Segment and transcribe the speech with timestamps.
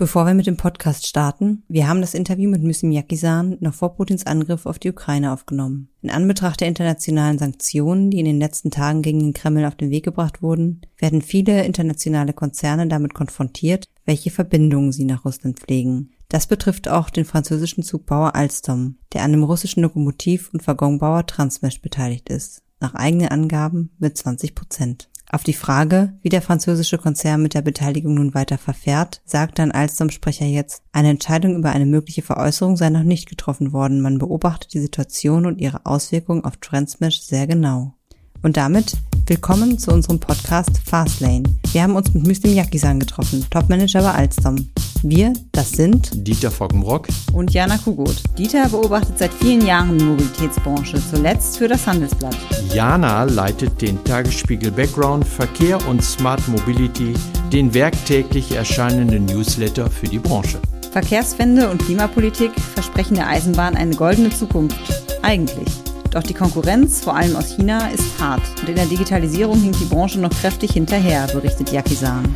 [0.00, 3.96] Bevor wir mit dem Podcast starten, wir haben das Interview mit Müsim Yakisan noch vor
[3.96, 5.90] Putins Angriff auf die Ukraine aufgenommen.
[6.00, 9.90] In Anbetracht der internationalen Sanktionen, die in den letzten Tagen gegen den Kreml auf den
[9.90, 16.12] Weg gebracht wurden, werden viele internationale Konzerne damit konfrontiert, welche Verbindungen sie nach Russland pflegen.
[16.30, 21.82] Das betrifft auch den französischen Zugbauer Alstom, der an dem russischen Lokomotiv- und Waggonbauer Transmesh
[21.82, 25.09] beteiligt ist, nach eigenen Angaben mit 20 Prozent.
[25.32, 29.70] Auf die Frage, wie der französische Konzern mit der Beteiligung nun weiter verfährt, sagt dann
[29.70, 34.00] Alstom-Sprecher jetzt, eine Entscheidung über eine mögliche Veräußerung sei noch nicht getroffen worden.
[34.00, 37.94] Man beobachtet die Situation und ihre Auswirkungen auf Transmesh sehr genau.
[38.42, 38.94] Und damit
[39.26, 41.44] willkommen zu unserem Podcast Fastlane.
[41.70, 44.68] Wir haben uns mit Müslim Yakisan getroffen, Topmanager bei Alstom.
[45.02, 48.16] Wir, das sind Dieter Foggenrock und Jana Kugot.
[48.36, 52.36] Dieter beobachtet seit vielen Jahren die Mobilitätsbranche, zuletzt für das Handelsblatt.
[52.74, 57.14] Jana leitet den Tagesspiegel Background Verkehr und Smart Mobility,
[57.50, 60.60] den werktäglich erscheinenden Newsletter für die Branche.
[60.92, 64.76] Verkehrswende und Klimapolitik versprechen der Eisenbahn eine goldene Zukunft.
[65.22, 65.68] Eigentlich.
[66.10, 69.84] Doch die Konkurrenz, vor allem aus China, ist hart und in der Digitalisierung hinkt die
[69.84, 72.34] Branche noch kräftig hinterher, berichtet Yakisan.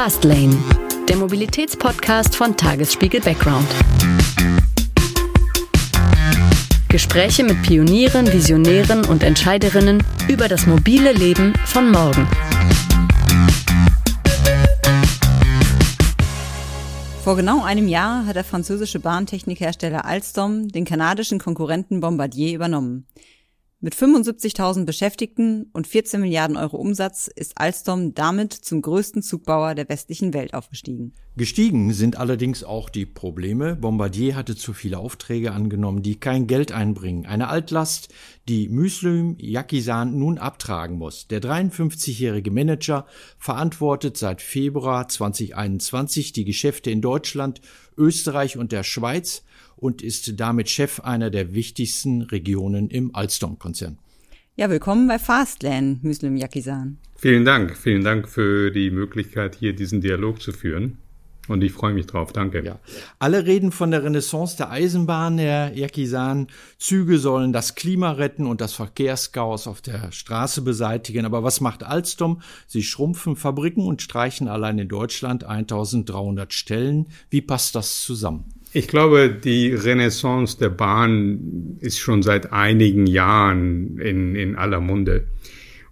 [0.00, 0.56] Fastlane,
[1.08, 3.66] der Mobilitätspodcast von Tagesspiegel Background.
[6.88, 12.28] Gespräche mit Pionieren, Visionären und Entscheiderinnen über das mobile Leben von morgen.
[17.24, 23.08] Vor genau einem Jahr hat der französische Bahntechnikhersteller Alstom den kanadischen Konkurrenten Bombardier übernommen.
[23.80, 29.88] Mit 75.000 Beschäftigten und 14 Milliarden Euro Umsatz ist Alstom damit zum größten Zugbauer der
[29.88, 31.12] westlichen Welt aufgestiegen.
[31.36, 33.76] Gestiegen sind allerdings auch die Probleme.
[33.76, 37.26] Bombardier hatte zu viele Aufträge angenommen, die kein Geld einbringen.
[37.26, 38.12] Eine Altlast,
[38.48, 41.28] die Müslüm Yakisan nun abtragen muss.
[41.28, 43.06] Der 53-jährige Manager
[43.38, 47.60] verantwortet seit Februar 2021 die Geschäfte in Deutschland,
[47.96, 49.44] Österreich und der Schweiz
[49.78, 53.98] und ist damit Chef einer der wichtigsten Regionen im Alstom-Konzern.
[54.56, 56.98] Ja, willkommen bei Fastlane, Muslim Yakisan.
[57.16, 60.98] Vielen Dank, vielen Dank für die Möglichkeit, hier diesen Dialog zu führen.
[61.46, 62.32] Und ich freue mich drauf.
[62.32, 62.62] Danke.
[62.62, 62.78] Ja.
[63.18, 66.48] Alle reden von der Renaissance der Eisenbahn, Herr Yakisan.
[66.76, 71.24] Züge sollen das Klima retten und das Verkehrschaos auf der Straße beseitigen.
[71.24, 72.42] Aber was macht Alstom?
[72.66, 77.06] Sie schrumpfen Fabriken und streichen allein in Deutschland 1300 Stellen.
[77.30, 78.44] Wie passt das zusammen?
[78.72, 85.24] Ich glaube, die Renaissance der Bahn ist schon seit einigen Jahren in, in aller Munde.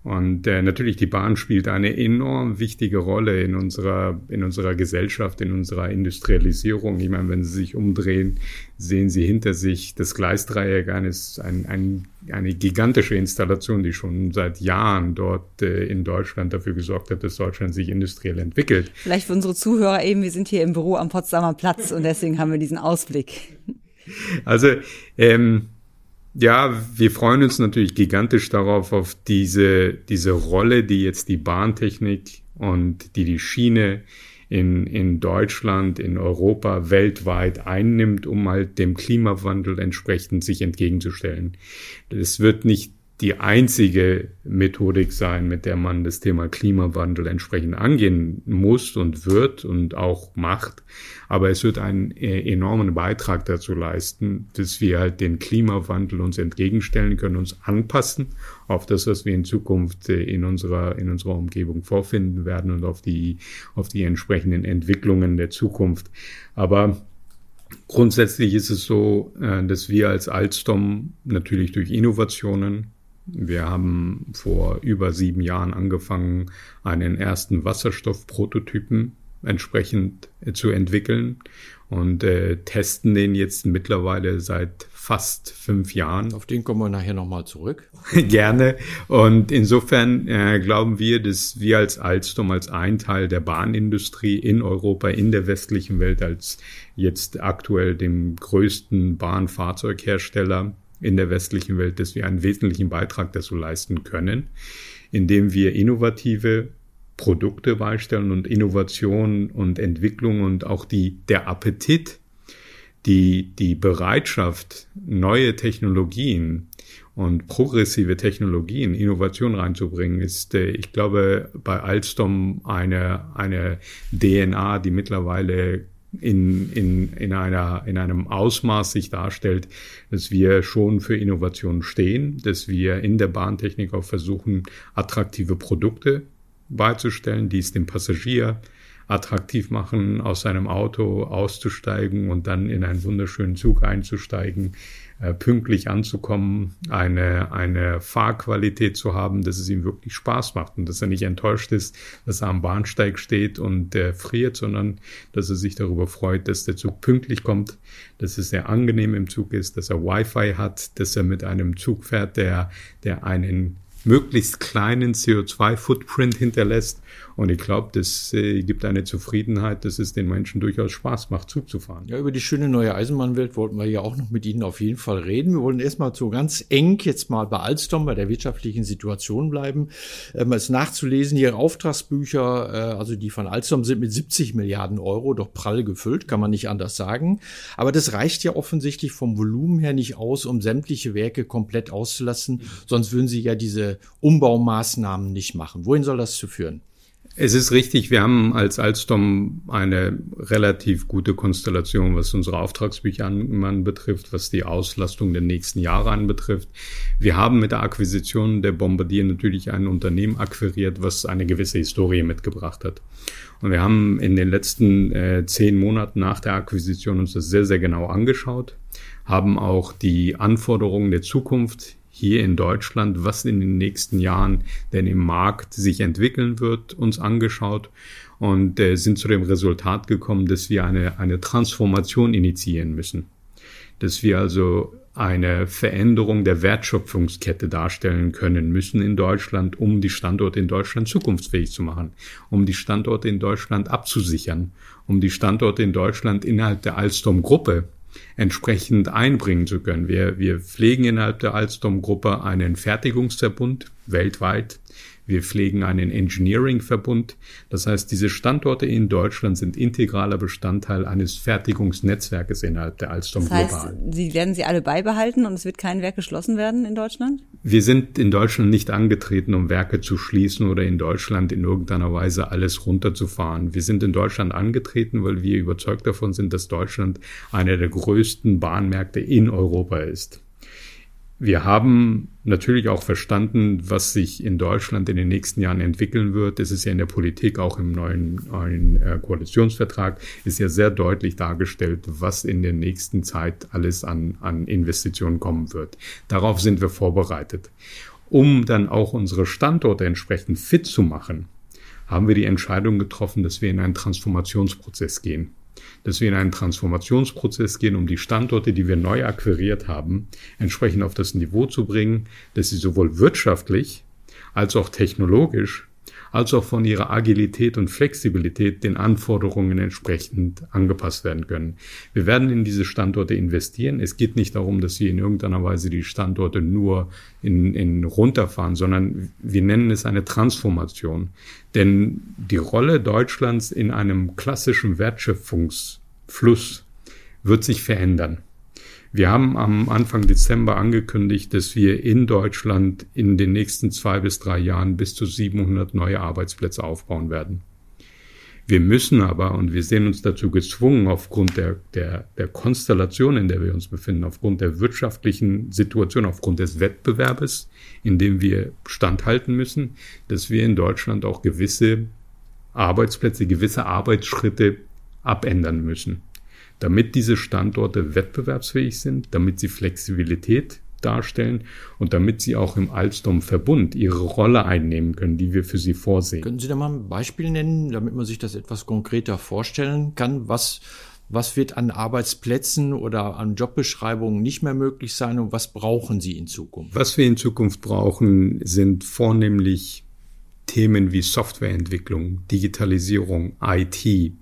[0.07, 5.41] Und äh, natürlich, die Bahn spielt eine enorm wichtige Rolle in unserer, in unserer Gesellschaft,
[5.41, 7.01] in unserer Industrialisierung.
[7.01, 8.39] Ich meine, wenn Sie sich umdrehen,
[8.79, 14.61] sehen Sie hinter sich das Gleisdreieck eines, ein, ein, eine gigantische Installation, die schon seit
[14.61, 18.93] Jahren dort äh, in Deutschland dafür gesorgt hat, dass Deutschland sich industriell entwickelt.
[18.95, 22.39] Vielleicht für unsere Zuhörer eben, wir sind hier im Büro am Potsdamer Platz und deswegen
[22.39, 23.59] haben wir diesen Ausblick.
[24.45, 24.69] Also,
[25.19, 25.63] ähm,
[26.39, 32.43] ja, wir freuen uns natürlich gigantisch darauf, auf diese, diese Rolle, die jetzt die Bahntechnik
[32.55, 34.03] und die die Schiene
[34.49, 41.57] in, in Deutschland, in Europa, weltweit einnimmt, um halt dem Klimawandel entsprechend sich entgegenzustellen.
[42.11, 48.43] Es wird nicht die einzige Methodik sein, mit der man das Thema Klimawandel entsprechend angehen
[48.45, 50.83] muss und wird und auch macht.
[51.29, 56.37] Aber es wird einen äh, enormen Beitrag dazu leisten, dass wir halt den Klimawandel uns
[56.37, 58.29] entgegenstellen können, uns anpassen
[58.69, 62.85] auf das, was wir in Zukunft äh, in unserer, in unserer Umgebung vorfinden werden und
[62.85, 63.39] auf die,
[63.75, 66.11] auf die entsprechenden Entwicklungen der Zukunft.
[66.55, 67.01] Aber
[67.89, 72.89] Grundsätzlich ist es so, äh, dass wir als Alstom natürlich durch Innovationen,
[73.27, 76.51] wir haben vor über sieben Jahren angefangen,
[76.83, 81.39] einen ersten Wasserstoffprototypen entsprechend zu entwickeln
[81.89, 86.33] und äh, testen den jetzt mittlerweile seit fast fünf Jahren.
[86.33, 87.89] Auf den kommen wir nachher nochmal zurück.
[88.13, 88.77] Gerne.
[89.07, 94.63] Und insofern äh, glauben wir, dass wir als Alstom als ein Teil der Bahnindustrie in
[94.63, 96.59] Europa, in der westlichen Welt, als
[96.97, 103.57] jetzt aktuell dem größten Bahnfahrzeughersteller in der westlichen Welt, dass wir einen wesentlichen Beitrag dazu
[103.57, 104.49] leisten können,
[105.11, 106.69] indem wir innovative
[107.17, 112.19] Produkte beistellen und Innovation und Entwicklung und auch die, der Appetit,
[113.07, 116.69] die, die Bereitschaft, neue Technologien
[117.15, 123.79] und progressive Technologien, Innovation reinzubringen, ist, äh, ich glaube, bei Alstom eine, eine
[124.13, 125.87] DNA, die mittlerweile
[126.21, 129.69] in, in, in, einer, in einem Ausmaß sich darstellt,
[130.11, 134.63] dass wir schon für Innovation stehen, dass wir in der Bahntechnik auch versuchen,
[134.95, 136.23] attraktive Produkte
[136.69, 138.61] beizustellen, die es dem Passagier
[139.09, 144.73] attraktiv machen, aus seinem Auto auszusteigen und dann in einen wunderschönen Zug einzusteigen,
[145.39, 151.01] pünktlich anzukommen, eine, eine Fahrqualität zu haben, dass es ihm wirklich Spaß macht und dass
[151.01, 151.97] er nicht enttäuscht ist,
[152.27, 155.01] dass er am Bahnsteig steht und äh, friert, sondern
[155.33, 157.79] dass er sich darüber freut, dass der Zug pünktlich kommt,
[158.19, 161.77] dass es sehr angenehm im Zug ist, dass er Wi-Fi hat, dass er mit einem
[161.79, 162.71] Zug fährt, der,
[163.03, 167.01] der einen möglichst kleinen CO2-Footprint hinterlässt
[167.37, 171.51] und ich glaube, das äh, gibt eine Zufriedenheit, dass es den Menschen durchaus Spaß macht,
[171.51, 172.05] Zug zu fahren.
[172.09, 174.97] Ja, über die schöne neue Eisenbahnwelt wollten wir ja auch noch mit Ihnen auf jeden
[174.97, 175.53] Fall reden.
[175.53, 179.89] Wir wollen erstmal so ganz eng jetzt mal bei Alstom, bei der wirtschaftlichen Situation bleiben.
[180.35, 185.35] Ähm, es nachzulesen, Ihre Auftragsbücher, äh, also die von Alstom sind mit 70 Milliarden Euro
[185.35, 187.41] doch prall gefüllt, kann man nicht anders sagen.
[187.77, 192.63] Aber das reicht ja offensichtlich vom Volumen her nicht aus, um sämtliche Werke komplett auszulassen.
[192.87, 195.85] Sonst würden Sie ja diese Umbaumaßnahmen nicht machen.
[195.85, 196.81] Wohin soll das zu führen?
[197.39, 204.33] Es ist richtig, wir haben als Alstom eine relativ gute Konstellation, was unsere Auftragsbücher anbetrifft,
[204.33, 206.71] was die Auslastung der nächsten Jahre anbetrifft.
[207.19, 212.23] Wir haben mit der Akquisition der Bombardier natürlich ein Unternehmen akquiriert, was eine gewisse Historie
[212.23, 213.03] mitgebracht hat.
[213.61, 217.67] Und wir haben in den letzten äh, zehn Monaten nach der Akquisition uns das sehr,
[217.67, 218.77] sehr genau angeschaut,
[219.27, 224.65] haben auch die Anforderungen der Zukunft hier in Deutschland, was in den nächsten Jahren
[224.95, 227.91] denn im Markt sich entwickeln wird, uns angeschaut
[228.39, 233.27] und äh, sind zu dem Resultat gekommen, dass wir eine, eine Transformation initiieren müssen.
[233.99, 240.59] Dass wir also eine Veränderung der Wertschöpfungskette darstellen können müssen in Deutschland, um die Standorte
[240.59, 242.13] in Deutschland zukunftsfähig zu machen,
[242.49, 244.73] um die Standorte in Deutschland abzusichern,
[245.07, 247.89] um die Standorte in Deutschland innerhalb der Alstom-Gruppe
[248.37, 250.09] entsprechend einbringen zu können.
[250.09, 254.79] Wir, wir pflegen innerhalb der Alstom-Gruppe einen Fertigungsverbund weltweit.
[255.27, 257.37] Wir pflegen einen Engineering-Verbund.
[257.69, 263.53] Das heißt, diese Standorte in Deutschland sind integraler Bestandteil eines Fertigungsnetzwerkes innerhalb der Alstom das
[263.53, 267.43] heißt, Sie werden sie alle beibehalten und es wird kein Werk geschlossen werden in Deutschland?
[267.63, 272.13] Wir sind in Deutschland nicht angetreten, um Werke zu schließen oder in Deutschland in irgendeiner
[272.13, 273.75] Weise alles runterzufahren.
[273.75, 277.19] Wir sind in Deutschland angetreten, weil wir überzeugt davon sind, dass Deutschland
[277.51, 280.46] einer der größten Bahnmärkte in Europa ist.
[281.39, 286.59] Wir haben natürlich auch verstanden, was sich in Deutschland in den nächsten Jahren entwickeln wird.
[286.61, 290.91] Es ist ja in der Politik, auch im neuen, neuen äh, Koalitionsvertrag, ist ja sehr
[290.91, 295.99] deutlich dargestellt, was in der nächsten Zeit alles an, an Investitionen kommen wird.
[296.29, 297.71] Darauf sind wir vorbereitet.
[298.31, 301.49] Um dann auch unsere Standorte entsprechend fit zu machen,
[302.07, 305.51] haben wir die Entscheidung getroffen, dass wir in einen Transformationsprozess gehen
[306.05, 310.29] dass wir in einen Transformationsprozess gehen, um die Standorte, die wir neu akquiriert haben,
[310.59, 312.25] entsprechend auf das Niveau zu bringen,
[312.55, 314.05] dass sie sowohl wirtschaftlich
[314.55, 315.89] als auch technologisch
[316.37, 321.77] als auch von ihrer Agilität und Flexibilität den Anforderungen entsprechend angepasst werden können.
[322.13, 324.01] Wir werden in diese Standorte investieren.
[324.01, 327.09] Es geht nicht darum, dass wir in irgendeiner Weise die Standorte nur
[327.43, 331.31] in, in runterfahren, sondern wir nennen es eine Transformation.
[331.75, 336.85] Denn die Rolle Deutschlands in einem klassischen Wertschöpfungsfluss
[337.43, 338.39] wird sich verändern.
[339.17, 344.41] Wir haben am Anfang Dezember angekündigt, dass wir in Deutschland in den nächsten zwei bis
[344.41, 347.63] drei Jahren bis zu 700 neue Arbeitsplätze aufbauen werden.
[348.67, 353.49] Wir müssen aber, und wir sehen uns dazu gezwungen, aufgrund der, der, der Konstellation, in
[353.49, 357.71] der wir uns befinden, aufgrund der wirtschaftlichen Situation, aufgrund des Wettbewerbes,
[358.03, 359.95] in dem wir standhalten müssen,
[360.29, 362.05] dass wir in Deutschland auch gewisse
[362.75, 364.77] Arbeitsplätze, gewisse Arbeitsschritte
[365.23, 366.21] abändern müssen
[366.79, 371.65] damit diese Standorte wettbewerbsfähig sind, damit sie Flexibilität darstellen
[371.99, 376.43] und damit sie auch im Alstom-Verbund ihre Rolle einnehmen können, die wir für sie vorsehen.
[376.43, 380.49] Können Sie da mal ein Beispiel nennen, damit man sich das etwas konkreter vorstellen kann?
[380.49, 380.81] Was,
[381.29, 386.37] was wird an Arbeitsplätzen oder an Jobbeschreibungen nicht mehr möglich sein und was brauchen Sie
[386.37, 386.95] in Zukunft?
[386.95, 390.05] Was wir in Zukunft brauchen, sind vornehmlich
[390.67, 394.33] Themen wie Softwareentwicklung, Digitalisierung, IT,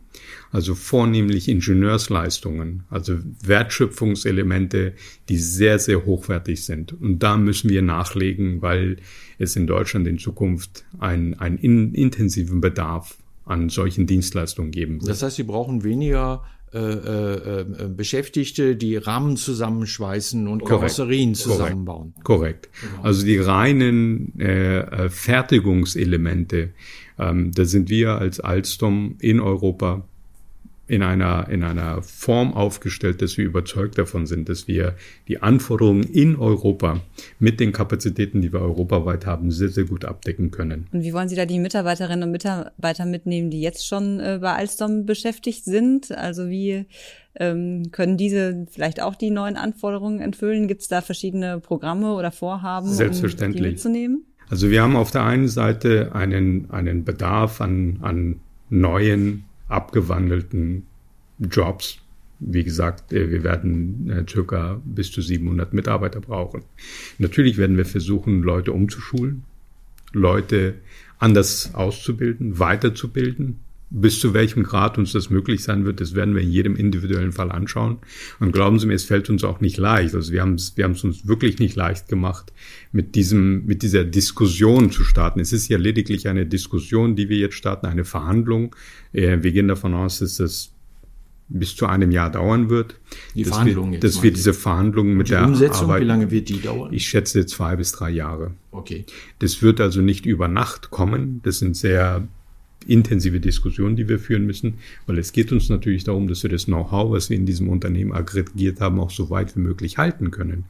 [0.51, 4.95] also vornehmlich Ingenieursleistungen, also Wertschöpfungselemente,
[5.29, 6.93] die sehr, sehr hochwertig sind.
[6.93, 8.97] Und da müssen wir nachlegen, weil
[9.39, 15.11] es in Deutschland in Zukunft einen, einen intensiven Bedarf an solchen Dienstleistungen geben wird.
[15.11, 16.45] Das heißt, Sie brauchen weniger
[16.75, 20.81] äh, äh, äh, Beschäftigte, die Rahmen zusammenschweißen und Korrekt.
[20.81, 22.15] Karosserien zusammenbauen.
[22.25, 22.69] Korrekt.
[22.73, 23.05] Korrekt.
[23.05, 26.71] Also die reinen äh, äh, Fertigungselemente,
[27.19, 30.03] ähm, da sind wir als Alstom in Europa
[30.87, 34.95] in einer, in einer Form aufgestellt, dass wir überzeugt davon sind, dass wir
[35.29, 37.01] die Anforderungen in Europa
[37.39, 40.87] mit den Kapazitäten, die wir europaweit haben, sehr, sehr gut abdecken können.
[40.93, 44.53] Und wie wollen Sie da die Mitarbeiterinnen und Mitarbeiter mitnehmen, die jetzt schon äh, bei
[44.53, 46.13] Alstom beschäftigt sind?
[46.13, 46.85] Also wie
[47.37, 50.69] ähm, können diese vielleicht auch die neuen Anforderungen erfüllen?
[50.69, 53.61] Gibt es da verschiedene Programme oder Vorhaben, Selbstverständlich.
[53.61, 54.27] um die mitzunehmen?
[54.49, 60.87] Also wir haben auf der einen Seite einen, einen Bedarf an, an neuen abgewandelten
[61.39, 61.99] Jobs.
[62.41, 66.63] Wie gesagt, äh, wir werden äh, circa bis zu 700 Mitarbeiter brauchen.
[67.19, 69.45] Natürlich werden wir versuchen, Leute umzuschulen,
[70.13, 70.75] Leute
[71.19, 73.61] anders auszubilden, weiterzubilden,
[73.97, 77.31] bis zu welchem Grad uns das möglich sein wird, das werden wir in jedem individuellen
[77.31, 77.99] Fall anschauen.
[78.41, 80.17] Und glauben Sie mir, es fällt uns auch nicht leicht.
[80.17, 82.53] Also wir haben es, wir haben es uns wirklich nicht leicht gemacht,
[82.91, 85.39] mit diesem, mit dieser Diskussion zu starten.
[85.39, 88.75] Es ist ja lediglich eine Diskussion, die wir jetzt starten, eine Verhandlung.
[89.13, 90.73] Äh, wir gehen davon aus, dass das
[91.49, 92.99] bis zu einem Jahr dauern wird.
[93.37, 94.03] Die Verhandlungen jetzt.
[94.03, 96.93] Dass wir diese Verhandlungen mit die der Umsetzung, Arbeit, wie lange wird die dauern?
[96.93, 98.53] Ich schätze zwei bis drei Jahre.
[98.73, 99.05] Okay.
[99.39, 101.41] Das wird also nicht über Nacht kommen.
[101.45, 102.27] Das sind sehr
[102.87, 104.75] intensive Diskussion, die wir führen müssen,
[105.07, 108.13] weil es geht uns natürlich darum, dass wir das Know-how, was wir in diesem Unternehmen
[108.13, 110.65] aggregiert haben, auch so weit wie möglich halten können.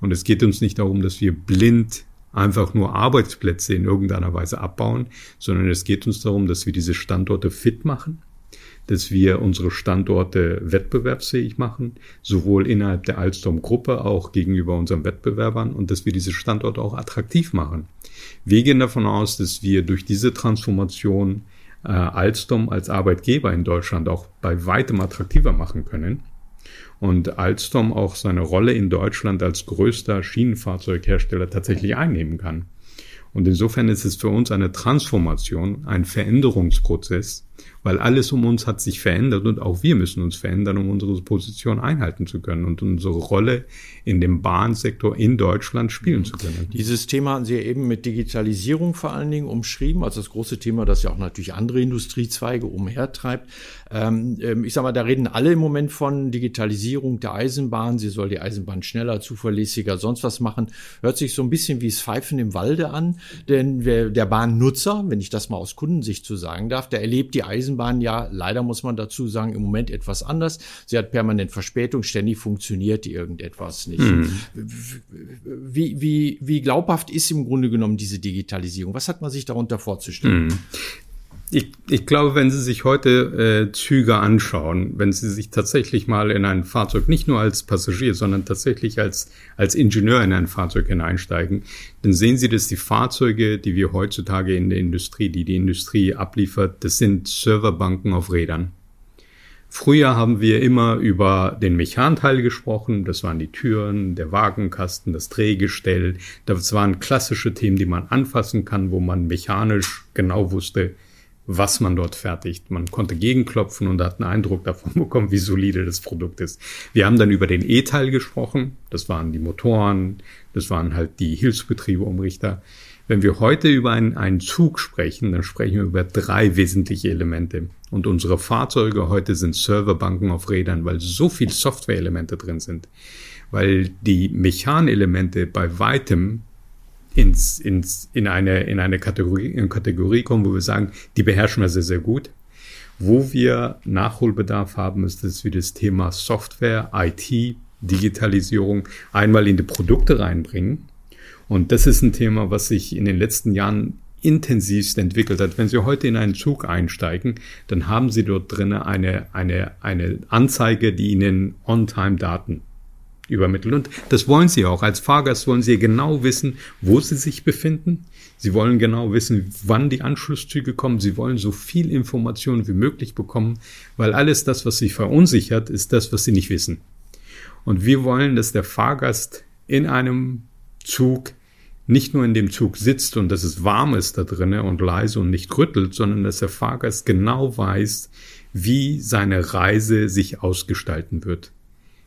[0.00, 4.60] Und es geht uns nicht darum, dass wir blind einfach nur Arbeitsplätze in irgendeiner Weise
[4.60, 5.06] abbauen,
[5.38, 8.22] sondern es geht uns darum, dass wir diese Standorte fit machen,
[8.86, 15.90] dass wir unsere Standorte wettbewerbsfähig machen, sowohl innerhalb der Alstom-Gruppe auch gegenüber unseren Wettbewerbern und
[15.90, 17.86] dass wir diese Standorte auch attraktiv machen.
[18.44, 21.42] Wir gehen davon aus, dass wir durch diese Transformation
[21.84, 26.22] äh, Alstom als Arbeitgeber in Deutschland auch bei weitem attraktiver machen können
[27.00, 32.66] und Alstom auch seine Rolle in Deutschland als größter Schienenfahrzeughersteller tatsächlich einnehmen kann.
[33.32, 37.48] Und insofern ist es für uns eine Transformation, ein Veränderungsprozess,
[37.82, 41.20] weil alles um uns hat sich verändert und auch wir müssen uns verändern, um unsere
[41.22, 43.64] Position einhalten zu können und unsere Rolle
[44.04, 46.68] in dem Bahnsektor in Deutschland spielen zu können.
[46.72, 50.58] Dieses Thema hatten Sie ja eben mit Digitalisierung vor allen Dingen umschrieben, also das große
[50.58, 53.48] Thema, das ja auch natürlich andere Industriezweige umhertreibt.
[53.90, 57.98] Ähm, ähm, ich sage mal, da reden alle im Moment von Digitalisierung der Eisenbahn.
[57.98, 60.68] Sie soll die Eisenbahn schneller, zuverlässiger, sonst was machen.
[61.02, 65.20] Hört sich so ein bisschen wie das Pfeifen im Walde an, denn der Bahnnutzer, wenn
[65.20, 68.82] ich das mal aus Kundensicht zu sagen darf, der erlebt die Eisenbahn ja, leider muss
[68.82, 70.58] man dazu sagen, im Moment etwas anders.
[70.86, 74.00] Sie hat permanent Verspätung, ständig funktioniert irgendetwas nicht.
[74.00, 74.32] Mhm.
[75.44, 78.94] Wie, wie, wie glaubhaft ist im Grunde genommen diese Digitalisierung?
[78.94, 80.46] Was hat man sich darunter vorzustellen?
[80.46, 80.58] Mhm.
[81.52, 86.30] Ich, ich glaube, wenn Sie sich heute äh, Züge anschauen, wenn Sie sich tatsächlich mal
[86.30, 90.86] in ein Fahrzeug, nicht nur als Passagier, sondern tatsächlich als, als Ingenieur in ein Fahrzeug
[90.86, 91.64] hineinsteigen,
[92.02, 96.14] dann sehen Sie, dass die Fahrzeuge, die wir heutzutage in der Industrie, die die Industrie
[96.14, 98.70] abliefert, das sind Serverbanken auf Rädern.
[99.68, 103.04] Früher haben wir immer über den Mechanteil gesprochen.
[103.04, 106.16] Das waren die Türen, der Wagenkasten, das Drehgestell.
[106.46, 110.94] Das waren klassische Themen, die man anfassen kann, wo man mechanisch genau wusste,
[111.52, 112.70] was man dort fertigt.
[112.70, 116.60] Man konnte gegenklopfen und hat einen Eindruck davon bekommen, wie solide das Produkt ist.
[116.92, 118.76] Wir haben dann über den E-Teil gesprochen.
[118.88, 120.18] Das waren die Motoren,
[120.52, 122.62] das waren halt die Hilfsbetriebe, Umrichter.
[123.08, 127.68] Wenn wir heute über einen, einen Zug sprechen, dann sprechen wir über drei wesentliche Elemente.
[127.90, 132.88] Und unsere Fahrzeuge heute sind Serverbanken auf Rädern, weil so viel Software-Elemente drin sind.
[133.50, 136.42] Weil die Mechanelemente bei weitem
[137.14, 141.62] ins, ins, in eine, in eine Kategorie, in Kategorie kommen, wo wir sagen, die beherrschen
[141.62, 142.30] wir sehr, sehr gut.
[142.98, 149.62] Wo wir Nachholbedarf haben, ist, dass wir das Thema Software, IT, Digitalisierung einmal in die
[149.62, 150.90] Produkte reinbringen
[151.50, 155.58] und das ist ein Thema, was sich in den letzten Jahren intensivst entwickelt hat.
[155.58, 160.20] Wenn Sie heute in einen Zug einsteigen, dann haben Sie dort drinnen eine, eine, eine
[160.28, 162.62] Anzeige, die Ihnen On-Time-Daten
[163.30, 163.74] übermittelt.
[163.74, 164.82] Und das wollen Sie auch.
[164.82, 168.04] Als Fahrgast wollen Sie genau wissen, wo Sie sich befinden.
[168.36, 171.00] Sie wollen genau wissen, wann die Anschlusszüge kommen.
[171.00, 173.58] Sie wollen so viel Information wie möglich bekommen,
[173.96, 176.80] weil alles das, was Sie verunsichert, ist das, was Sie nicht wissen.
[177.64, 180.42] Und wir wollen, dass der Fahrgast in einem
[180.82, 181.32] Zug
[181.86, 185.20] nicht nur in dem Zug sitzt und dass es warm ist da drinnen und leise
[185.20, 188.10] und nicht rüttelt, sondern dass der Fahrgast genau weiß,
[188.52, 191.52] wie seine Reise sich ausgestalten wird.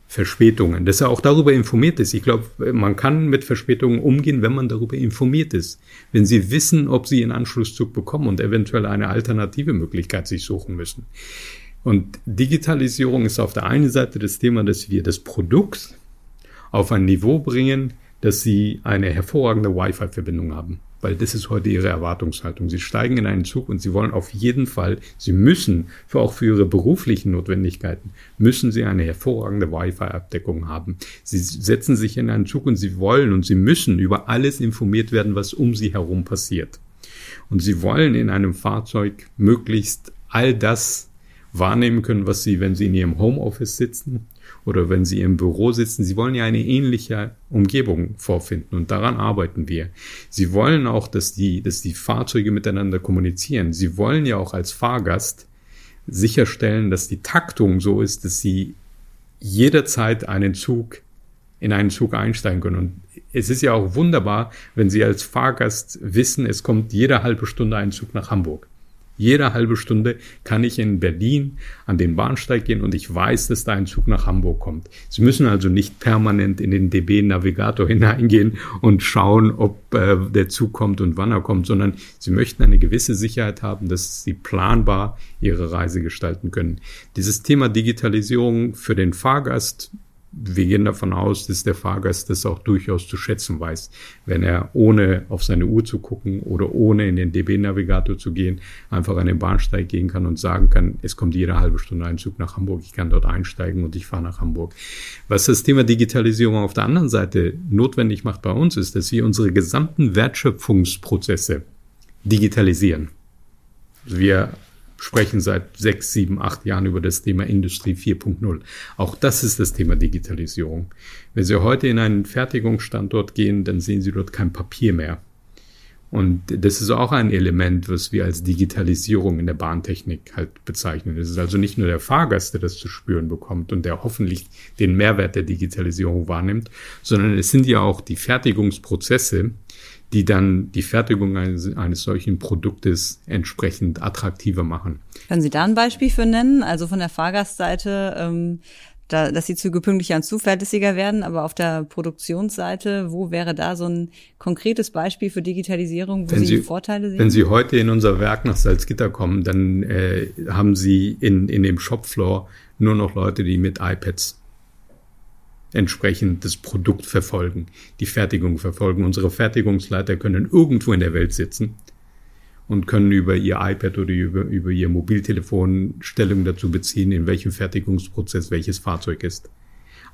[0.06, 2.14] Verspätungen, dass er auch darüber informiert ist.
[2.14, 5.80] Ich glaube, man kann mit Verspätungen umgehen, wenn man darüber informiert ist.
[6.12, 10.76] Wenn Sie wissen, ob Sie einen Anschlusszug bekommen und eventuell eine alternative Möglichkeit sich suchen
[10.76, 11.06] müssen.
[11.82, 15.94] Und Digitalisierung ist auf der einen Seite das Thema, dass wir das Produkt
[16.70, 20.80] auf ein Niveau bringen, dass sie eine hervorragende Wi-Fi-Verbindung haben.
[21.04, 22.70] Weil das ist heute ihre Erwartungshaltung.
[22.70, 26.32] Sie steigen in einen Zug und sie wollen auf jeden Fall, sie müssen, für auch
[26.32, 30.96] für ihre beruflichen Notwendigkeiten, müssen sie eine hervorragende Wi-Fi-Abdeckung haben.
[31.22, 35.12] Sie setzen sich in einen Zug und sie wollen und sie müssen über alles informiert
[35.12, 36.80] werden, was um sie herum passiert.
[37.50, 41.10] Und sie wollen in einem Fahrzeug möglichst all das
[41.52, 44.26] wahrnehmen können, was sie, wenn sie in ihrem Homeoffice sitzen
[44.64, 49.16] oder wenn sie im Büro sitzen, sie wollen ja eine ähnliche Umgebung vorfinden und daran
[49.16, 49.90] arbeiten wir.
[50.30, 53.72] Sie wollen auch, dass die, dass die Fahrzeuge miteinander kommunizieren.
[53.72, 55.46] Sie wollen ja auch als Fahrgast
[56.06, 58.74] sicherstellen, dass die Taktung so ist, dass sie
[59.40, 61.02] jederzeit einen Zug
[61.60, 62.76] in einen Zug einsteigen können.
[62.76, 63.00] Und
[63.32, 67.76] es ist ja auch wunderbar, wenn Sie als Fahrgast wissen, es kommt jede halbe Stunde
[67.76, 68.68] ein Zug nach Hamburg.
[69.16, 73.64] Jede halbe Stunde kann ich in Berlin an den Bahnsteig gehen und ich weiß, dass
[73.64, 74.90] da ein Zug nach Hamburg kommt.
[75.08, 80.72] Sie müssen also nicht permanent in den DB-Navigator hineingehen und schauen, ob äh, der Zug
[80.72, 85.18] kommt und wann er kommt, sondern Sie möchten eine gewisse Sicherheit haben, dass Sie planbar
[85.40, 86.80] Ihre Reise gestalten können.
[87.16, 89.92] Dieses Thema Digitalisierung für den Fahrgast
[90.36, 93.90] wir gehen davon aus, dass der Fahrgast das auch durchaus zu schätzen weiß,
[94.26, 98.60] wenn er ohne auf seine Uhr zu gucken oder ohne in den DB-Navigator zu gehen,
[98.90, 102.18] einfach an den Bahnsteig gehen kann und sagen kann, es kommt jede halbe Stunde ein
[102.18, 104.74] Zug nach Hamburg, ich kann dort einsteigen und ich fahre nach Hamburg.
[105.28, 109.24] Was das Thema Digitalisierung auf der anderen Seite notwendig macht bei uns, ist, dass wir
[109.24, 111.62] unsere gesamten Wertschöpfungsprozesse
[112.24, 113.10] digitalisieren.
[114.04, 114.50] Wir
[114.96, 118.60] sprechen seit sechs, sieben, acht Jahren über das Thema Industrie 4.0.
[118.96, 120.92] Auch das ist das Thema Digitalisierung.
[121.34, 125.20] Wenn Sie heute in einen Fertigungsstandort gehen, dann sehen Sie dort kein Papier mehr.
[126.14, 131.18] Und das ist auch ein Element, was wir als Digitalisierung in der Bahntechnik halt bezeichnen.
[131.18, 134.46] Es ist also nicht nur der Fahrgast, der das zu spüren bekommt und der hoffentlich
[134.78, 136.70] den Mehrwert der Digitalisierung wahrnimmt,
[137.02, 139.50] sondern es sind ja auch die Fertigungsprozesse,
[140.14, 145.00] die dann die Fertigung eines, eines solchen Produktes entsprechend attraktiver machen.
[145.28, 146.62] Können Sie da ein Beispiel für nennen?
[146.62, 148.60] Also von der Fahrgastseite, ähm,
[149.08, 153.76] da, dass die Züge pünktlicher und zuverlässiger werden, aber auf der Produktionsseite, wo wäre da
[153.76, 157.18] so ein konkretes Beispiel für Digitalisierung, wo wenn Sie, Sie Vorteile sehen?
[157.18, 161.64] Wenn Sie heute in unser Werk nach Salzgitter kommen, dann äh, haben Sie in, in
[161.64, 164.40] dem Shopfloor nur noch Leute, die mit iPads
[165.74, 167.66] entsprechend das Produkt verfolgen,
[168.00, 169.04] die Fertigung verfolgen.
[169.04, 171.74] Unsere Fertigungsleiter können irgendwo in der Welt sitzen
[172.68, 177.52] und können über ihr iPad oder über, über ihr Mobiltelefon Stellung dazu beziehen, in welchem
[177.52, 179.50] Fertigungsprozess welches Fahrzeug ist.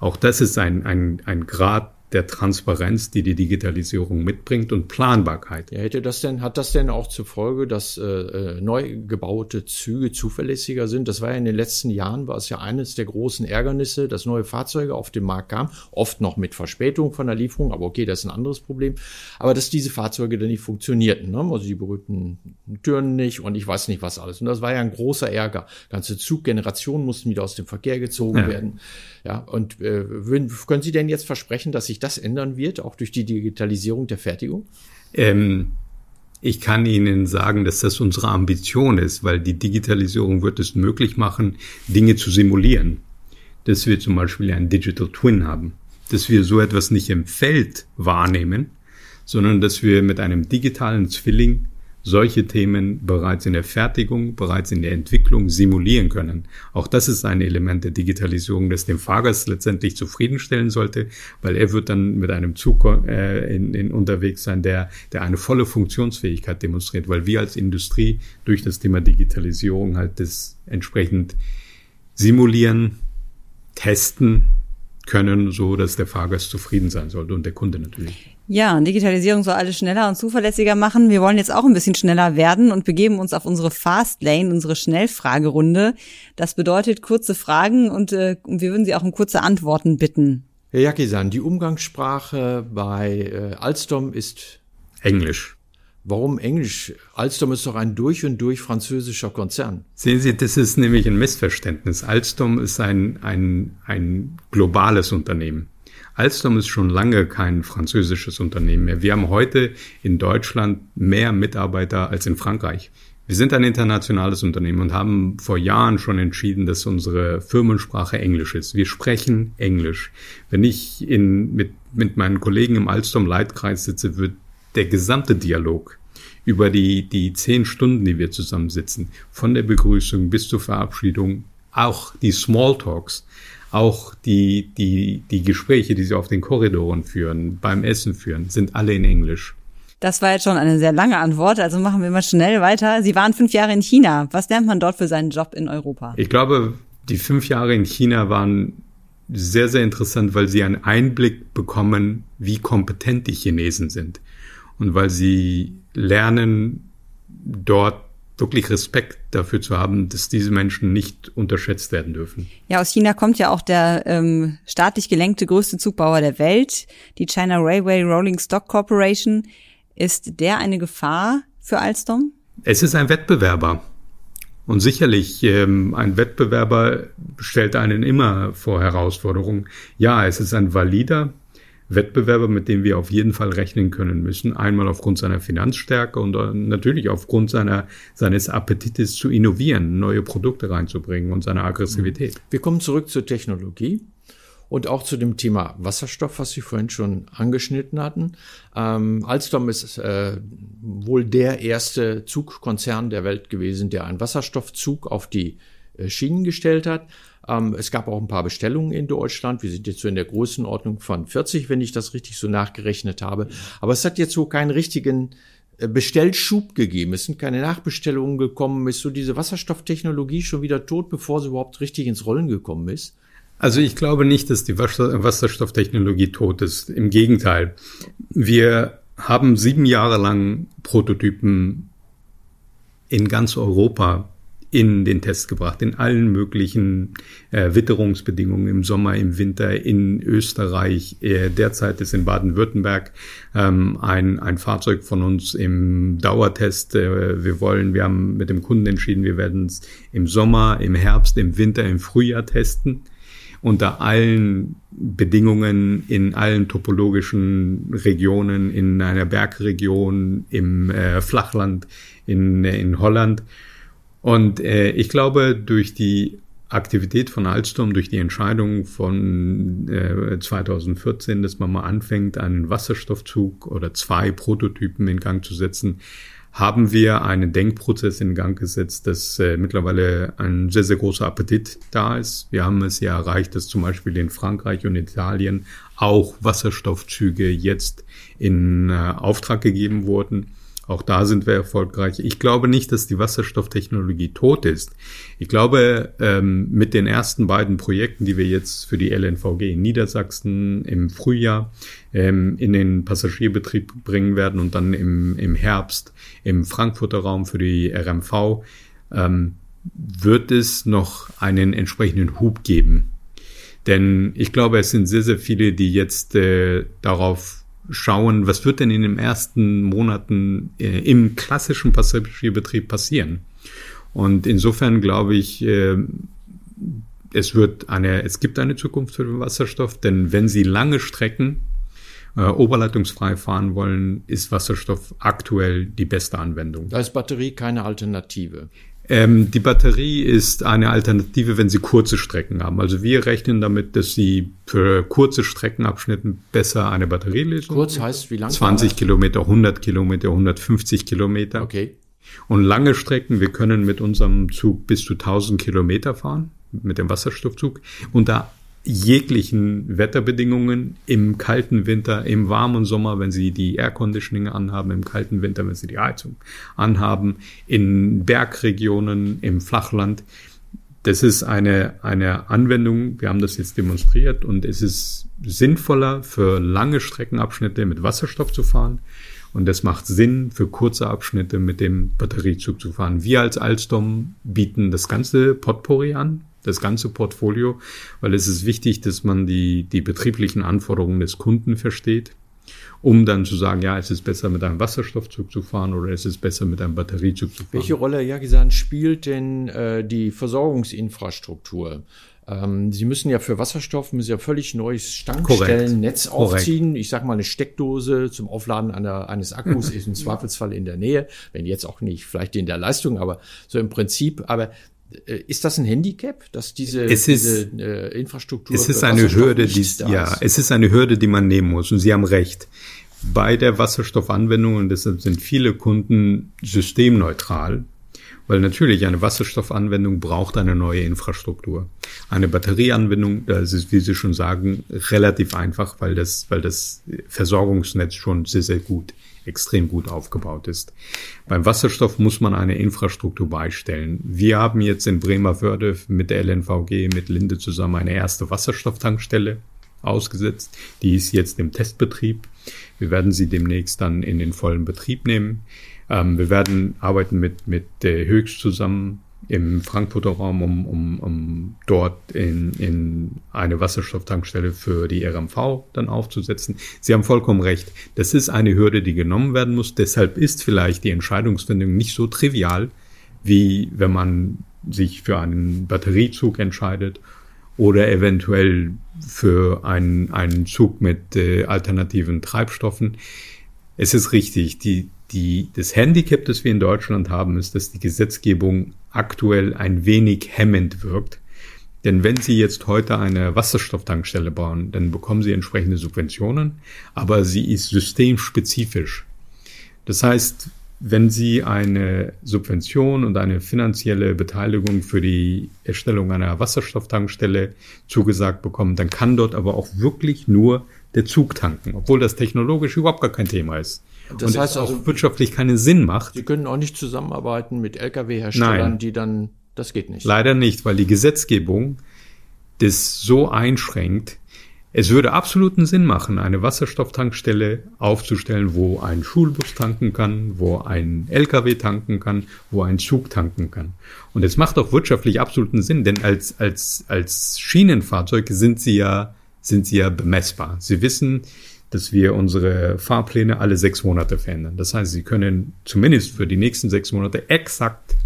[0.01, 5.71] Auch das ist ein, ein, ein Grad der Transparenz, die die Digitalisierung mitbringt und Planbarkeit.
[5.71, 9.65] Ja, hätte das denn, hat das denn auch zur Folge, dass äh, äh, neu gebaute
[9.65, 11.07] Züge zuverlässiger sind?
[11.07, 14.27] Das war ja in den letzten Jahren, war es ja eines der großen Ärgernisse, dass
[14.27, 18.05] neue Fahrzeuge auf den Markt kamen, oft noch mit Verspätung von der Lieferung, aber okay,
[18.05, 18.97] das ist ein anderes Problem.
[19.39, 21.39] Aber dass diese Fahrzeuge dann nicht funktionierten, ne?
[21.39, 24.41] also die berühmten Türen nicht und ich weiß nicht was alles.
[24.41, 25.67] Und das war ja ein großer Ärger.
[25.91, 28.49] Ganze Zuggenerationen mussten wieder aus dem Verkehr gezogen ja.
[28.49, 28.81] werden.
[29.25, 30.05] Ja, und äh,
[30.67, 34.19] können Sie denn jetzt versprechen, dass sich das ändern wird, auch durch die Digitalisierung der
[34.19, 34.67] Fertigung?
[35.13, 35.73] Ähm,
[36.41, 41.19] ich kann Ihnen sagen, dass das unsere Ambition ist, weil die Digitalisierung wird es möglich
[41.19, 41.57] machen,
[41.87, 42.99] Dinge zu simulieren.
[43.65, 45.75] Dass wir zum Beispiel ein Digital Twin haben.
[46.11, 48.71] Dass wir so etwas nicht im Feld wahrnehmen,
[49.27, 51.67] sondern dass wir mit einem digitalen Zwilling
[52.03, 56.45] solche Themen bereits in der Fertigung, bereits in der Entwicklung simulieren können.
[56.73, 61.09] Auch das ist ein Element der Digitalisierung, das den Fahrgast letztendlich zufriedenstellen sollte,
[61.43, 65.37] weil er wird dann mit einem Zug äh, in, in unterwegs sein, der, der eine
[65.37, 71.37] volle Funktionsfähigkeit demonstriert, weil wir als Industrie durch das Thema Digitalisierung halt das entsprechend
[72.15, 72.99] simulieren,
[73.75, 74.45] testen
[75.07, 78.37] können, so dass der Fahrgast zufrieden sein sollte und der Kunde natürlich.
[78.53, 81.09] Ja, Digitalisierung soll alles schneller und zuverlässiger machen.
[81.09, 84.51] Wir wollen jetzt auch ein bisschen schneller werden und begeben uns auf unsere Fast Lane,
[84.51, 85.95] unsere Schnellfragerunde.
[86.35, 90.49] Das bedeutet kurze Fragen und äh, wir würden Sie auch um kurze Antworten bitten.
[90.71, 94.59] Herr Jakisan, die Umgangssprache bei äh, Alstom ist
[95.01, 95.57] Englisch.
[96.03, 96.93] Warum Englisch?
[97.15, 99.85] Alstom ist doch ein durch und durch französischer Konzern.
[99.95, 102.03] Sehen Sie, das ist nämlich ein Missverständnis.
[102.03, 105.69] Alstom ist ein, ein, ein globales Unternehmen.
[106.15, 109.03] Alstom ist schon lange kein französisches Unternehmen mehr.
[109.03, 112.91] Wir haben heute in Deutschland mehr Mitarbeiter als in Frankreich.
[113.27, 118.57] Wir sind ein internationales Unternehmen und haben vor Jahren schon entschieden, dass unsere Firmensprache Englisch
[118.57, 118.75] ist.
[118.75, 120.11] Wir sprechen Englisch.
[120.51, 124.33] Wenn ich in, mit, mit meinen Kollegen im Alstom-Leitkreis sitze, wird
[124.75, 125.97] der gesamte Dialog
[126.45, 132.17] über die, die zehn Stunden, die wir zusammensitzen, von der Begrüßung bis zur Verabschiedung, auch
[132.17, 133.25] die Smalltalks,
[133.71, 138.75] auch die, die, die Gespräche, die sie auf den Korridoren führen, beim Essen führen, sind
[138.75, 139.55] alle in Englisch.
[140.01, 143.03] Das war jetzt schon eine sehr lange Antwort, also machen wir mal schnell weiter.
[143.03, 144.29] Sie waren fünf Jahre in China.
[144.33, 146.15] Was lernt man dort für seinen Job in Europa?
[146.17, 146.75] Ich glaube,
[147.09, 148.83] die fünf Jahre in China waren
[149.29, 154.21] sehr, sehr interessant, weil sie einen Einblick bekommen, wie kompetent die Chinesen sind.
[154.79, 156.91] Und weil sie lernen,
[157.29, 158.03] dort
[158.41, 162.49] wirklich Respekt dafür zu haben, dass diese Menschen nicht unterschätzt werden dürfen.
[162.69, 166.87] Ja, aus China kommt ja auch der ähm, staatlich gelenkte größte Zugbauer der Welt,
[167.19, 169.47] die China Railway Rolling Stock Corporation.
[169.95, 172.33] Ist der eine Gefahr für Alstom?
[172.65, 173.83] Es ist ein Wettbewerber.
[174.67, 179.69] Und sicherlich, ähm, ein Wettbewerber stellt einen immer vor Herausforderungen.
[179.99, 181.33] Ja, es ist ein valider
[181.91, 184.57] Wettbewerber, mit dem wir auf jeden Fall rechnen können müssen.
[184.57, 190.71] Einmal aufgrund seiner Finanzstärke und äh, natürlich aufgrund seiner, seines Appetites zu innovieren, neue Produkte
[190.71, 192.41] reinzubringen und seiner Aggressivität.
[192.51, 194.01] Wir kommen zurück zur Technologie.
[194.69, 198.37] Und auch zu dem Thema Wasserstoff, was Sie vorhin schon angeschnitten hatten.
[198.77, 200.37] Ähm, Alstom ist äh,
[200.81, 205.59] wohl der erste Zugkonzern der Welt gewesen, der einen Wasserstoffzug auf die
[206.09, 207.07] Schienen gestellt hat.
[207.49, 209.63] Ähm, es gab auch ein paar Bestellungen in Deutschland.
[209.63, 213.23] Wir sind jetzt so in der Größenordnung von 40, wenn ich das richtig so nachgerechnet
[213.23, 213.49] habe.
[213.81, 215.31] Aber es hat jetzt so keinen richtigen
[215.79, 217.15] äh, Bestellschub gegeben.
[217.15, 218.87] Es sind keine Nachbestellungen gekommen.
[218.89, 223.17] Ist so diese Wasserstofftechnologie schon wieder tot, bevor sie überhaupt richtig ins Rollen gekommen ist?
[223.59, 226.89] Also ich glaube nicht, dass die Wasserstofftechnologie tot ist.
[226.89, 227.75] Im Gegenteil.
[228.31, 231.91] Wir haben sieben Jahre lang Prototypen
[233.09, 234.31] in ganz Europa
[234.71, 237.15] in den Test gebracht, in allen möglichen
[237.51, 241.17] äh, Witterungsbedingungen im Sommer, im Winter, in Österreich.
[241.21, 243.13] Äh, derzeit ist in Baden-Württemberg
[243.55, 246.95] ähm, ein, ein Fahrzeug von uns im Dauertest.
[246.95, 249.81] Äh, wir wollen, wir haben mit dem Kunden entschieden, wir werden es
[250.13, 253.03] im Sommer, im Herbst, im Winter, im Frühjahr testen
[253.63, 261.87] unter allen Bedingungen, in allen topologischen Regionen, in einer Bergregion, im äh, Flachland,
[262.27, 263.43] in, in Holland.
[264.23, 271.43] Und äh, ich glaube, durch die Aktivität von Alstom, durch die Entscheidung von äh, 2014,
[271.43, 275.99] dass man mal anfängt, einen Wasserstoffzug oder zwei Prototypen in Gang zu setzen,
[276.53, 281.79] haben wir einen Denkprozess in Gang gesetzt, dass äh, mittlerweile ein sehr, sehr großer Appetit
[281.91, 282.49] da ist.
[282.51, 288.05] Wir haben es ja erreicht, dass zum Beispiel in Frankreich und Italien auch Wasserstoffzüge jetzt
[288.39, 290.49] in äh, Auftrag gegeben wurden.
[290.91, 292.19] Auch da sind wir erfolgreich.
[292.19, 294.91] Ich glaube nicht, dass die Wasserstofftechnologie tot ist.
[295.39, 299.83] Ich glaube, ähm, mit den ersten beiden Projekten, die wir jetzt für die LNVG in
[299.83, 301.73] Niedersachsen im Frühjahr
[302.13, 307.59] ähm, in den Passagierbetrieb bringen werden und dann im, im Herbst im Frankfurter Raum für
[307.59, 308.65] die RMV,
[309.13, 309.55] ähm,
[309.95, 313.11] wird es noch einen entsprechenden Hub geben.
[313.87, 317.60] Denn ich glaube, es sind sehr, sehr viele, die jetzt äh, darauf
[317.91, 323.41] schauen, was wird denn in den ersten Monaten äh, im klassischen Passagierbetrieb passieren.
[324.13, 325.97] Und insofern glaube ich, äh,
[327.33, 331.61] es wird eine, es gibt eine Zukunft für den Wasserstoff, denn wenn Sie lange Strecken
[332.37, 336.89] äh, oberleitungsfrei fahren wollen, ist Wasserstoff aktuell die beste Anwendung.
[336.89, 338.69] Da ist Batterie keine Alternative.
[339.11, 342.81] Ähm, die Batterie ist eine Alternative, wenn Sie kurze Strecken haben.
[342.81, 347.75] Also wir rechnen damit, dass Sie für kurze Streckenabschnitten besser eine Batterie lösen.
[347.75, 348.51] Kurz heißt wie lang?
[348.51, 351.63] 20 Kilometer, 100 Kilometer, 150 Kilometer.
[351.63, 351.97] Okay.
[352.47, 357.11] Und lange Strecken, wir können mit unserem Zug bis zu 1000 Kilometer fahren, mit dem
[357.11, 357.81] Wasserstoffzug.
[358.13, 364.49] Und da jeglichen Wetterbedingungen im kalten Winter, im warmen Sommer, wenn Sie die Air Conditioning
[364.49, 366.37] anhaben, im kalten Winter, wenn Sie die Heizung
[366.77, 370.25] anhaben, in Bergregionen, im Flachland.
[371.03, 376.59] Das ist eine, eine Anwendung, wir haben das jetzt demonstriert und es ist sinnvoller für
[376.59, 379.01] lange Streckenabschnitte mit Wasserstoff zu fahren
[379.53, 383.25] und es macht Sinn für kurze Abschnitte mit dem Batteriezug zu fahren.
[383.25, 387.81] Wir als Alstom bieten das ganze Potpourri an, das ganze Portfolio,
[388.21, 392.33] weil es ist wichtig, dass man die, die betrieblichen Anforderungen des Kunden versteht,
[393.03, 396.27] um dann zu sagen, ja, es ist besser mit einem Wasserstoffzug zu fahren oder es
[396.27, 397.73] ist besser mit einem Batteriezug zu fahren.
[397.73, 402.03] Welche Rolle, ja gesagt, spielt denn äh, die Versorgungsinfrastruktur?
[402.47, 406.97] Ähm, Sie müssen ja für Wasserstoff müssen ja völlig neues Stankstellennetz aufziehen.
[406.97, 410.97] Ich sage mal, eine Steckdose zum Aufladen einer, eines Akkus ist im Zweifelsfall in der
[410.97, 414.45] Nähe, wenn jetzt auch nicht vielleicht in der Leistung, aber so im Prinzip.
[414.49, 414.71] Aber
[415.27, 418.75] ist das ein Handicap, dass diese, es ist, diese äh, Infrastruktur?
[418.75, 421.91] Es ist eine Hürde, die, ja, es ist eine Hürde, die man nehmen muss.
[421.93, 422.69] Und Sie haben recht.
[423.23, 427.85] Bei der Wasserstoffanwendung, und deshalb sind viele Kunden systemneutral,
[428.47, 431.89] weil natürlich eine Wasserstoffanwendung braucht eine neue Infrastruktur.
[432.31, 438.15] Eine Batterieanwendung, das ist, wie Sie schon sagen, relativ einfach, weil das, weil das Versorgungsnetz
[438.15, 439.13] schon sehr, sehr gut
[439.51, 440.95] extrem gut aufgebaut ist.
[441.47, 444.21] Beim Wasserstoff muss man eine Infrastruktur beistellen.
[444.23, 449.59] Wir haben jetzt in Bremerwörde mit der LNVG, mit Linde zusammen eine erste Wasserstofftankstelle
[450.03, 450.79] ausgesetzt.
[451.03, 452.49] Die ist jetzt im Testbetrieb.
[452.99, 455.63] Wir werden sie demnächst dann in den vollen Betrieb nehmen.
[456.09, 461.75] Ähm, wir werden arbeiten mit, mit äh, Höchst zusammen im Frankfurter Raum, um, um, um
[461.87, 466.77] dort in, in eine Wasserstofftankstelle für die RMV dann aufzusetzen.
[467.01, 467.91] Sie haben vollkommen recht.
[468.15, 469.97] Das ist eine Hürde, die genommen werden muss.
[469.97, 472.93] Deshalb ist vielleicht die Entscheidungsfindung nicht so trivial,
[473.43, 474.59] wie wenn man
[474.89, 477.19] sich für einen Batteriezug entscheidet
[477.77, 483.17] oder eventuell für einen, einen Zug mit äh, alternativen Treibstoffen.
[483.97, 488.01] Es ist richtig, die, die, das Handicap, das wir in Deutschland haben, ist, dass die
[488.01, 491.39] Gesetzgebung aktuell ein wenig hemmend wirkt.
[492.05, 496.77] Denn wenn Sie jetzt heute eine Wasserstofftankstelle bauen, dann bekommen Sie entsprechende Subventionen,
[497.15, 499.27] aber sie ist systemspezifisch.
[500.07, 507.75] Das heißt, wenn Sie eine Subvention und eine finanzielle Beteiligung für die Erstellung einer Wasserstofftankstelle
[508.07, 512.97] zugesagt bekommen, dann kann dort aber auch wirklich nur der Zug tanken, obwohl das technologisch
[512.97, 514.03] überhaupt gar kein Thema ist.
[514.39, 516.35] Das und heißt auch also, wirtschaftlich keinen Sinn macht.
[516.35, 520.25] Sie können auch nicht zusammenarbeiten mit Lkw-Herstellern, die dann, das geht nicht.
[520.25, 521.99] Leider nicht, weil die Gesetzgebung
[522.79, 524.39] das so einschränkt.
[524.93, 531.29] Es würde absoluten Sinn machen, eine Wasserstofftankstelle aufzustellen, wo ein Schulbus tanken kann, wo ein
[531.31, 533.93] Lkw tanken kann, wo ein Zug tanken kann.
[534.35, 539.35] Und es macht auch wirtschaftlich absoluten Sinn, denn als, als, als Schienenfahrzeuge sind sie ja,
[539.61, 540.77] sind sie ja bemessbar.
[540.81, 541.43] Sie wissen,
[541.91, 544.77] dass wir unsere Fahrpläne alle sechs Monate verändern.
[544.77, 548.17] Das heißt, Sie können zumindest für die nächsten sechs Monate exakt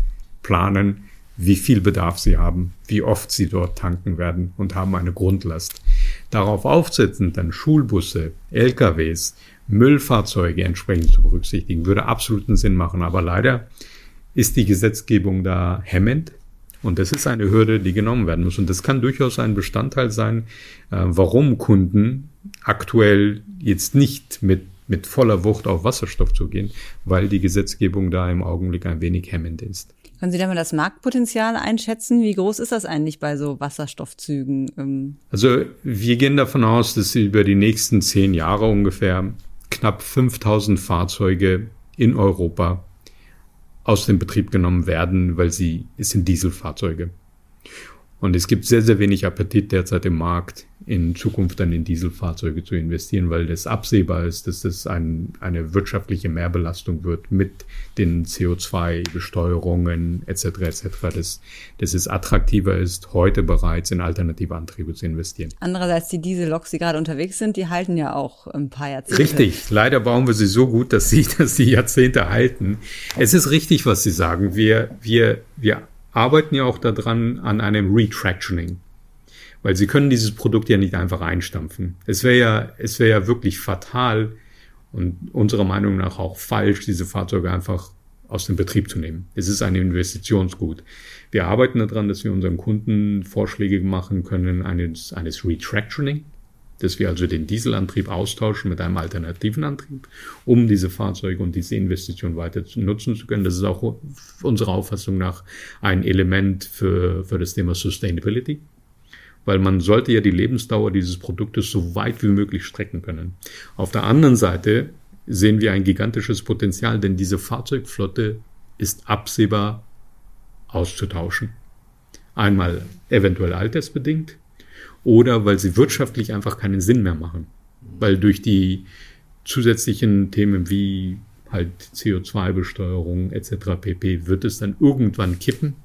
[0.42, 1.04] planen,
[1.36, 5.82] wie viel Bedarf Sie haben, wie oft Sie dort tanken werden und haben eine Grundlast.
[6.30, 9.34] Darauf aufsetzen, dann Schulbusse, LKWs,
[9.66, 13.02] Müllfahrzeuge entsprechend zu berücksichtigen, würde absoluten Sinn machen.
[13.02, 13.66] Aber leider
[14.34, 16.32] ist die Gesetzgebung da hemmend.
[16.82, 18.58] Und das ist eine Hürde, die genommen werden muss.
[18.58, 20.44] Und das kann durchaus ein Bestandteil sein,
[20.90, 22.28] äh, warum Kunden
[22.62, 26.70] aktuell jetzt nicht mit, mit voller Wucht auf Wasserstoff zu gehen,
[27.04, 29.94] weil die Gesetzgebung da im Augenblick ein wenig hemmend ist.
[30.20, 32.22] Können Sie da mal das Marktpotenzial einschätzen?
[32.22, 34.70] Wie groß ist das eigentlich bei so Wasserstoffzügen?
[34.78, 39.34] Ähm, also wir gehen davon aus, dass über die nächsten zehn Jahre ungefähr
[39.70, 42.84] knapp 5000 Fahrzeuge in Europa
[43.82, 47.10] aus dem Betrieb genommen werden, weil sie es sind Dieselfahrzeuge.
[48.20, 52.62] Und es gibt sehr, sehr wenig Appetit derzeit im Markt, in Zukunft dann in Dieselfahrzeuge
[52.62, 57.64] zu investieren, weil das absehbar ist, dass das ein, eine wirtschaftliche Mehrbelastung wird mit
[57.96, 60.44] den CO2-Besteuerungen etc.
[60.44, 60.84] etc.
[61.14, 61.40] Dass,
[61.78, 65.50] dass es attraktiver ist, heute bereits in alternative Antriebe zu investieren.
[65.60, 69.22] Andererseits die Dieselloks, die gerade unterwegs sind, die halten ja auch ein paar Jahrzehnte.
[69.22, 72.78] Richtig, leider bauen wir sie so gut, dass sie, dass sie Jahrzehnte halten.
[73.16, 74.54] Es ist richtig, was Sie sagen.
[74.54, 75.82] Wir, wir, wir
[76.14, 78.78] arbeiten ja auch daran an einem Retractioning.
[79.62, 81.96] Weil sie können dieses Produkt ja nicht einfach einstampfen.
[82.06, 84.36] Es wäre ja, es wäre ja wirklich fatal
[84.92, 87.90] und unserer Meinung nach auch falsch, diese Fahrzeuge einfach
[88.28, 89.26] aus dem Betrieb zu nehmen.
[89.34, 90.84] Es ist ein Investitionsgut.
[91.30, 96.24] Wir arbeiten daran, dass wir unseren Kunden Vorschläge machen können eines, eines Retractioning
[96.84, 100.06] dass wir also den Dieselantrieb austauschen mit einem alternativen Antrieb,
[100.44, 103.42] um diese Fahrzeuge und diese Investition weiter nutzen zu können.
[103.42, 103.96] Das ist auch
[104.42, 105.44] unserer Auffassung nach
[105.80, 108.60] ein Element für, für das Thema Sustainability,
[109.44, 113.34] weil man sollte ja die Lebensdauer dieses Produktes so weit wie möglich strecken können.
[113.76, 114.90] Auf der anderen Seite
[115.26, 118.36] sehen wir ein gigantisches Potenzial, denn diese Fahrzeugflotte
[118.76, 119.84] ist absehbar
[120.68, 121.50] auszutauschen.
[122.34, 124.36] Einmal eventuell altersbedingt,
[125.04, 127.46] oder weil sie wirtschaftlich einfach keinen Sinn mehr machen.
[127.98, 128.84] Weil durch die
[129.44, 131.18] zusätzlichen Themen wie
[131.50, 133.80] halt CO2-Besteuerung etc.
[133.80, 134.26] pp.
[134.26, 135.76] wird es dann irgendwann kippen.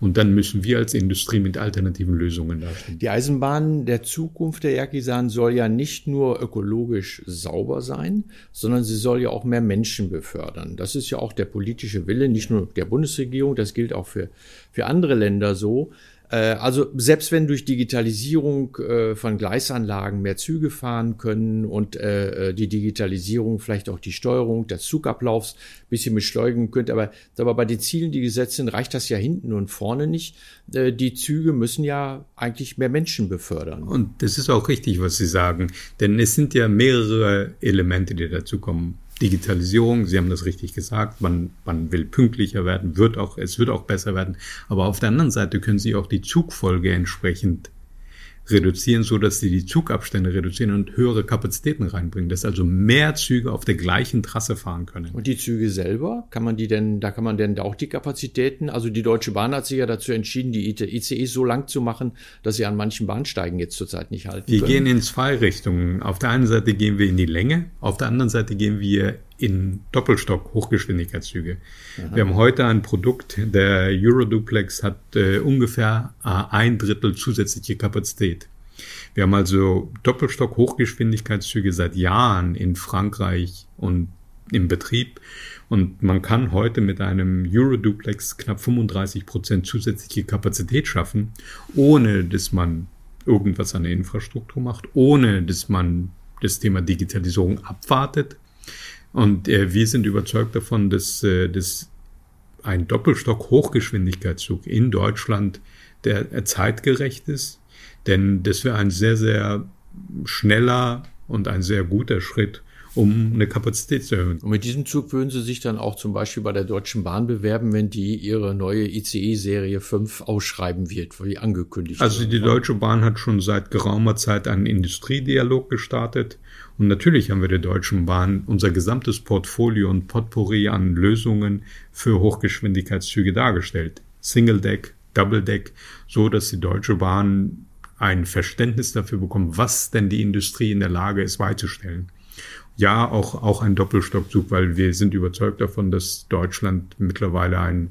[0.00, 2.98] Und dann müssen wir als Industrie mit alternativen Lösungen dastehen.
[2.98, 8.96] Die Eisenbahn der Zukunft der Yakisan soll ja nicht nur ökologisch sauber sein, sondern sie
[8.96, 10.76] soll ja auch mehr Menschen befördern.
[10.76, 14.30] Das ist ja auch der politische Wille, nicht nur der Bundesregierung, das gilt auch für,
[14.72, 15.92] für andere Länder so.
[16.34, 22.52] Äh, also selbst wenn durch Digitalisierung äh, von Gleisanlagen mehr Züge fahren können und äh,
[22.52, 27.78] die Digitalisierung vielleicht auch die Steuerung des Zugablaufs ein bisschen beschleunigen könnte, aber, bei den
[27.78, 30.36] Zielen, die gesetzt sind, reicht das ja hinten und vorne nicht.
[30.66, 33.84] Die Züge müssen ja eigentlich mehr Menschen befördern.
[33.84, 35.68] Und das ist auch richtig, was Sie sagen,
[36.00, 38.98] denn es sind ja mehrere Elemente, die dazu kommen.
[39.22, 43.70] Digitalisierung, Sie haben das richtig gesagt, man, man will pünktlicher werden, wird auch, es wird
[43.70, 44.36] auch besser werden.
[44.68, 47.70] Aber auf der anderen Seite können Sie auch die Zugfolge entsprechend
[48.48, 53.52] reduzieren, so dass sie die Zugabstände reduzieren und höhere Kapazitäten reinbringen, dass also mehr Züge
[53.52, 55.10] auf der gleichen Trasse fahren können.
[55.12, 58.68] Und die Züge selber, kann man die denn, da kann man denn auch die Kapazitäten,
[58.70, 62.12] also die Deutsche Bahn hat sich ja dazu entschieden, die ICE so lang zu machen,
[62.42, 64.72] dass sie an manchen Bahnsteigen jetzt zurzeit nicht halten Wir können.
[64.72, 66.02] gehen in zwei Richtungen.
[66.02, 69.18] Auf der einen Seite gehen wir in die Länge, auf der anderen Seite gehen wir
[69.38, 71.56] in Doppelstock Hochgeschwindigkeitszüge.
[71.98, 72.14] Aha.
[72.16, 78.48] Wir haben heute ein Produkt, der Euroduplex hat äh, ungefähr äh, ein Drittel zusätzliche Kapazität.
[79.14, 84.08] Wir haben also Doppelstock Hochgeschwindigkeitszüge seit Jahren in Frankreich und
[84.50, 85.20] im Betrieb.
[85.68, 91.32] Und man kann heute mit einem Euroduplex knapp 35 Prozent zusätzliche Kapazität schaffen,
[91.74, 92.86] ohne dass man
[93.26, 96.10] irgendwas an der Infrastruktur macht, ohne dass man
[96.42, 98.36] das Thema Digitalisierung abwartet,
[99.14, 101.88] und äh, wir sind überzeugt davon, dass, äh, dass
[102.64, 105.60] ein Doppelstock-Hochgeschwindigkeitszug in Deutschland
[106.02, 107.60] der äh, zeitgerecht ist.
[108.08, 109.64] Denn das wäre ein sehr, sehr
[110.24, 114.38] schneller und ein sehr guter Schritt, um eine Kapazität zu erhöhen.
[114.38, 117.26] Und mit diesem Zug würden Sie sich dann auch zum Beispiel bei der Deutschen Bahn
[117.26, 122.00] bewerben, wenn die ihre neue ICE-Serie 5 ausschreiben wird, wie angekündigt.
[122.00, 126.38] Also die Deutsche Bahn hat schon seit geraumer Zeit einen Industriedialog gestartet
[126.78, 132.20] und natürlich haben wir der Deutschen Bahn unser gesamtes Portfolio und Potpourri an Lösungen für
[132.20, 134.02] Hochgeschwindigkeitszüge dargestellt.
[134.20, 135.72] Single Deck, Double Deck,
[136.08, 137.66] so dass die Deutsche Bahn
[137.98, 142.08] ein Verständnis dafür bekommt, was denn die Industrie in der Lage ist beizustellen.
[142.76, 147.90] Ja, auch, auch ein Doppelstockzug, weil wir sind überzeugt davon, dass Deutschland mittlerweile ein,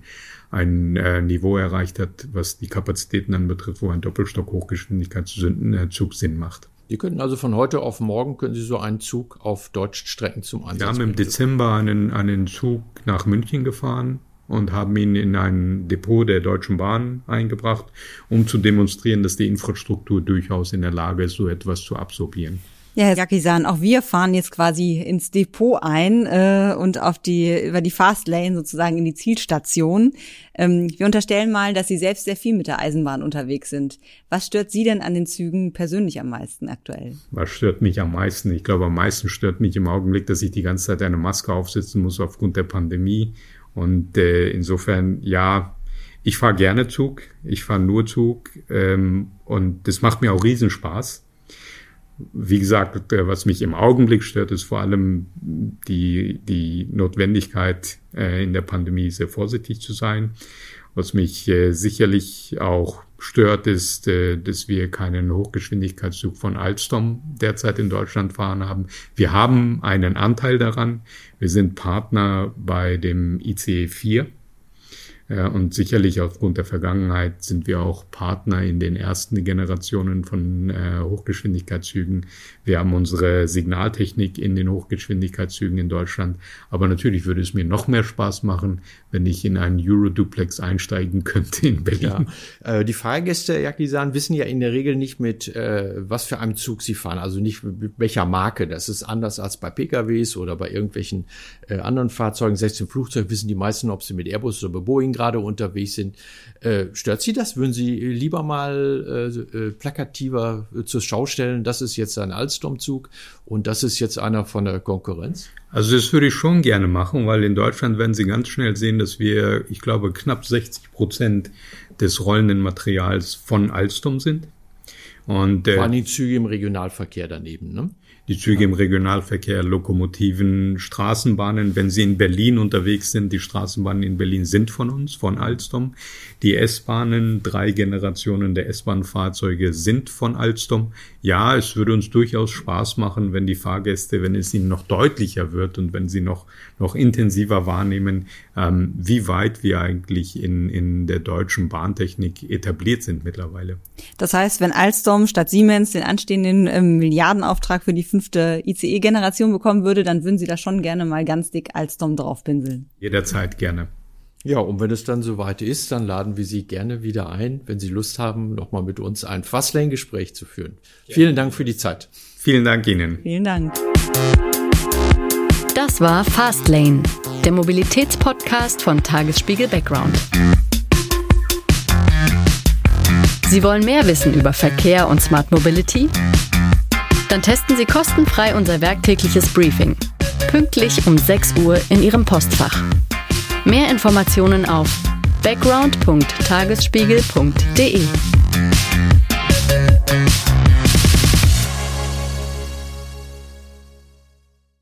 [0.51, 6.67] ein äh, Niveau erreicht hat, was die Kapazitäten anbetrifft, wo ein Doppelstock-Hochgeschwindigkeitszug Sinn macht.
[6.89, 10.43] Die könnten also von heute auf morgen können Sie so einen Zug auf deutschen Strecken
[10.43, 15.15] zum Einsatz Wir haben im Dezember einen, einen Zug nach München gefahren und haben ihn
[15.15, 17.85] in ein Depot der Deutschen Bahn eingebracht,
[18.29, 22.59] um zu demonstrieren, dass die Infrastruktur durchaus in der Lage ist, so etwas zu absorbieren.
[22.95, 27.59] Ja, Herr Yakisan, auch wir fahren jetzt quasi ins Depot ein äh, und auf die
[27.59, 30.13] über die Fastlane sozusagen in die Zielstation.
[30.53, 33.99] Ähm, wir unterstellen mal, dass Sie selbst sehr viel mit der Eisenbahn unterwegs sind.
[34.29, 37.15] Was stört Sie denn an den Zügen persönlich am meisten aktuell?
[37.31, 38.51] Was stört mich am meisten?
[38.51, 41.51] Ich glaube, am meisten stört mich im Augenblick, dass ich die ganze Zeit eine Maske
[41.51, 43.33] aufsetzen muss aufgrund der Pandemie.
[43.73, 45.75] Und äh, insofern, ja,
[46.21, 51.22] ich fahre gerne Zug, ich fahre nur Zug ähm, und das macht mir auch Riesenspaß.
[52.33, 58.43] Wie gesagt, äh, was mich im Augenblick stört, ist vor allem die, die Notwendigkeit, äh,
[58.43, 60.31] in der Pandemie sehr vorsichtig zu sein.
[60.95, 67.89] Was mich äh, sicherlich auch stört, ist, dass wir keinen Hochgeschwindigkeitszug von Alstom derzeit in
[67.89, 68.87] Deutschland fahren haben.
[69.15, 71.03] Wir haben einen Anteil daran.
[71.39, 74.27] Wir sind Partner bei dem ICE 4
[75.29, 80.99] und sicherlich aufgrund der Vergangenheit sind wir auch Partner in den ersten Generationen von äh,
[81.01, 82.25] Hochgeschwindigkeitszügen.
[82.65, 86.37] Wir haben unsere Signaltechnik in den Hochgeschwindigkeitszügen in Deutschland.
[86.69, 88.81] Aber natürlich würde es mir noch mehr Spaß machen,
[89.11, 92.27] wenn ich in einen Euroduplex einsteigen könnte in Berlin.
[92.63, 92.79] Ja.
[92.79, 96.55] Äh, die Fahrgäste, Jakisan, wissen ja in der Regel nicht mit, äh, was für einem
[96.55, 97.17] Zug sie fahren.
[97.17, 98.67] Also nicht mit welcher Marke.
[98.67, 101.25] Das ist anders als bei PKWs oder bei irgendwelchen
[101.67, 102.55] äh, anderen Fahrzeugen.
[102.55, 106.17] Selbst im Flugzeug wissen die meisten, ob sie mit Airbus oder Boeing gerade unterwegs sind.
[106.61, 107.55] Äh, stört Sie das?
[107.57, 112.31] Würden Sie lieber mal äh, äh, plakativer äh, zur Schau stellen, das ist jetzt ein
[112.31, 113.09] Alstom-Zug
[113.45, 115.49] und das ist jetzt einer von der Konkurrenz?
[115.69, 118.99] Also das würde ich schon gerne machen, weil in Deutschland werden Sie ganz schnell sehen,
[118.99, 121.51] dass wir, ich glaube, knapp 60 Prozent
[121.99, 124.47] des rollenden Materials von Alstom sind.
[125.25, 127.89] Und, äh, Vor allem die Züge im Regionalverkehr daneben, ne?
[128.29, 131.75] Die Züge im Regionalverkehr, Lokomotiven, Straßenbahnen.
[131.75, 135.95] Wenn Sie in Berlin unterwegs sind, die Straßenbahnen in Berlin sind von uns, von Alstom.
[136.41, 140.93] Die S-Bahnen, drei Generationen der S-Bahn-Fahrzeuge sind von Alstom.
[141.21, 145.51] Ja, es würde uns durchaus Spaß machen, wenn die Fahrgäste, wenn es ihnen noch deutlicher
[145.51, 146.45] wird und wenn sie noch,
[146.79, 153.25] noch intensiver wahrnehmen, ähm, wie weit wir eigentlich in, in der deutschen Bahntechnik etabliert sind
[153.25, 153.77] mittlerweile.
[154.17, 159.83] Das heißt, wenn Alstom statt Siemens den anstehenden ähm, Milliardenauftrag für die fünfte ICE-Generation bekommen
[159.83, 162.87] würde, dann würden Sie da schon gerne mal ganz dick Alstom draufpinseln.
[162.99, 163.87] Jederzeit gerne.
[164.43, 167.79] Ja, und wenn es dann soweit ist, dann laden wir Sie gerne wieder ein, wenn
[167.79, 170.77] Sie Lust haben, nochmal mit uns ein Fastlane-Gespräch zu führen.
[171.07, 171.15] Ja.
[171.15, 172.09] Vielen Dank für die Zeit.
[172.37, 173.17] Vielen Dank Ihnen.
[173.23, 173.73] Vielen Dank.
[175.73, 177.01] Das war Fastlane,
[177.43, 180.15] der Mobilitätspodcast von Tagesspiegel Background.
[183.49, 186.09] Sie wollen mehr wissen über Verkehr und Smart Mobility?
[187.33, 189.95] Dann testen Sie kostenfrei unser werktägliches Briefing.
[190.51, 192.83] Pünktlich um 6 Uhr in Ihrem Postfach.
[193.65, 194.87] Mehr Informationen auf
[195.41, 198.07] background.tagesspiegel.de.